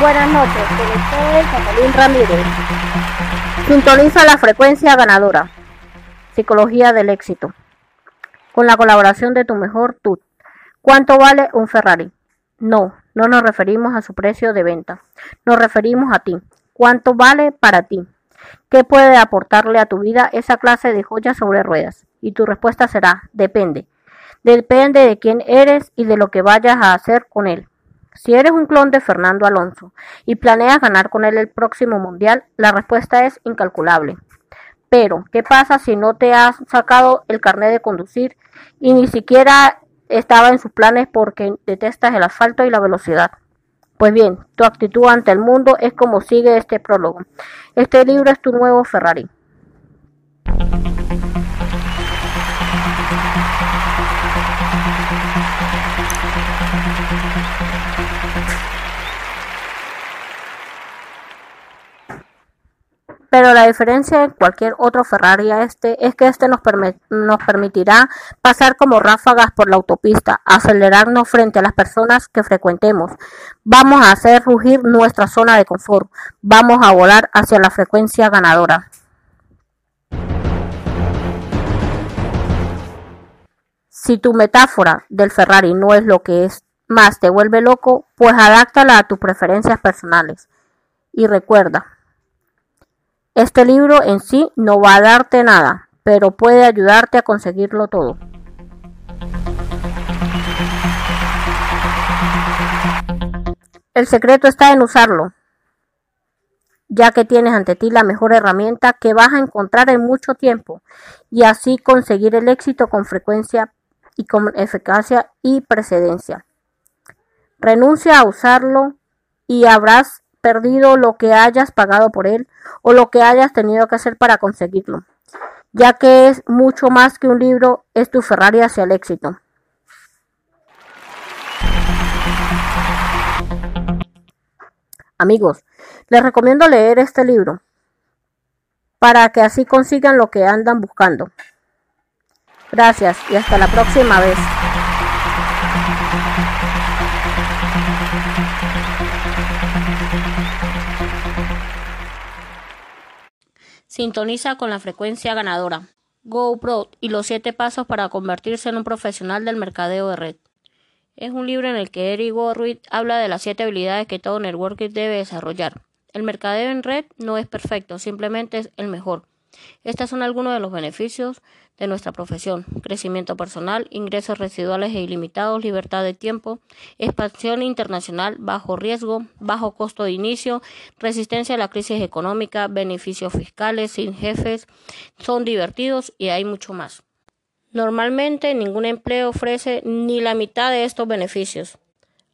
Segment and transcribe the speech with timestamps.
[0.00, 0.62] Buenas noches,
[1.10, 2.46] soy Catalín Ramírez.
[3.66, 5.50] Sintoniza la frecuencia ganadora.
[6.34, 7.52] Psicología del éxito.
[8.52, 10.20] Con la colaboración de tu mejor tú.
[10.82, 12.12] ¿Cuánto vale un Ferrari?
[12.60, 15.02] No, no nos referimos a su precio de venta.
[15.44, 16.38] Nos referimos a ti.
[16.72, 18.06] ¿Cuánto vale para ti?
[18.68, 22.06] ¿Qué puede aportarle a tu vida esa clase de joya sobre ruedas?
[22.20, 23.88] Y tu respuesta será, depende.
[24.44, 27.66] Depende de quién eres y de lo que vayas a hacer con él.
[28.18, 29.92] Si eres un clon de Fernando Alonso
[30.26, 34.16] y planeas ganar con él el próximo mundial, la respuesta es incalculable.
[34.88, 38.36] Pero, ¿qué pasa si no te has sacado el carnet de conducir
[38.80, 39.78] y ni siquiera
[40.08, 43.30] estaba en sus planes porque detestas el asfalto y la velocidad?
[43.98, 47.20] Pues bien, tu actitud ante el mundo es como sigue este prólogo.
[47.76, 49.28] Este libro es tu nuevo Ferrari.
[63.30, 66.60] Pero la diferencia de cualquier otro Ferrari a este es que este nos,
[67.10, 68.08] nos permitirá
[68.40, 73.12] pasar como ráfagas por la autopista, acelerarnos frente a las personas que frecuentemos.
[73.64, 76.10] Vamos a hacer rugir nuestra zona de confort.
[76.40, 78.90] Vamos a volar hacia la frecuencia ganadora.
[83.90, 88.32] Si tu metáfora del Ferrari no es lo que es más te vuelve loco, pues
[88.32, 90.48] adáctala a tus preferencias personales.
[91.12, 91.97] Y recuerda,
[93.38, 98.18] este libro en sí no va a darte nada, pero puede ayudarte a conseguirlo todo.
[103.94, 105.34] El secreto está en usarlo,
[106.88, 110.82] ya que tienes ante ti la mejor herramienta que vas a encontrar en mucho tiempo
[111.30, 113.72] y así conseguir el éxito con frecuencia
[114.16, 116.44] y con eficacia y precedencia.
[117.60, 118.94] Renuncia a usarlo
[119.46, 122.48] y habrás perdido lo que hayas pagado por él
[122.82, 125.04] o lo que hayas tenido que hacer para conseguirlo,
[125.72, 129.38] ya que es mucho más que un libro, es tu Ferrari hacia el éxito.
[135.18, 135.64] Amigos,
[136.08, 137.60] les recomiendo leer este libro
[138.98, 141.30] para que así consigan lo que andan buscando.
[142.70, 144.38] Gracias y hasta la próxima vez.
[153.98, 155.88] Sintoniza con la frecuencia ganadora.
[156.22, 160.36] GoPro y los siete pasos para convertirse en un profesional del mercadeo de red.
[161.16, 164.38] Es un libro en el que Eric Worrell habla de las siete habilidades que todo
[164.38, 165.82] networker debe desarrollar.
[166.12, 169.24] El mercadeo en red no es perfecto, simplemente es el mejor.
[169.84, 171.42] Estos son algunos de los beneficios
[171.78, 172.64] de nuestra profesión.
[172.82, 176.58] Crecimiento personal, ingresos residuales e ilimitados, libertad de tiempo,
[176.98, 180.60] expansión internacional, bajo riesgo, bajo costo de inicio,
[180.98, 184.66] resistencia a la crisis económica, beneficios fiscales, sin jefes,
[185.18, 187.02] son divertidos y hay mucho más.
[187.70, 191.78] Normalmente ningún empleo ofrece ni la mitad de estos beneficios.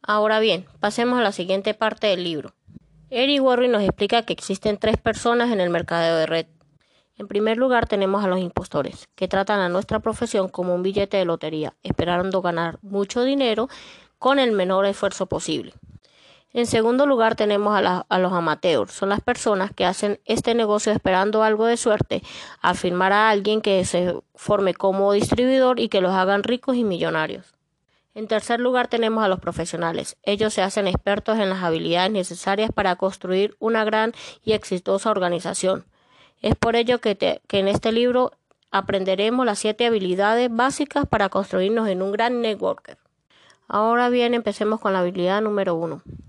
[0.01, 2.53] Ahora bien, pasemos a la siguiente parte del libro.
[3.09, 6.45] Eric Warren nos explica que existen tres personas en el mercado de red.
[7.17, 11.15] En primer lugar tenemos a los impostores, que tratan a nuestra profesión como un billete
[11.15, 13.69] de lotería, esperando ganar mucho dinero
[14.19, 15.73] con el menor esfuerzo posible.
[16.51, 21.43] En segundo lugar tenemos a, los amateurs, son las personas que hacen este negocio esperando
[21.43, 22.21] algo de suerte,
[22.61, 26.83] a firmar a alguien que se forme como distribuidor y que los hagan ricos y
[26.83, 27.55] millonarios.
[28.13, 30.15] En tercer lugar tenemos a los profesionales.
[30.23, 35.85] Ellos se hacen expertos en las habilidades necesarias para construir una gran y exitosa organización.
[36.41, 38.31] Es por ello que, en este libro
[38.71, 42.97] aprenderemos las siete habilidades básicas para construirnos en un gran networker.
[43.67, 46.01] Ahora bien, empecemos con la habilidad número uno.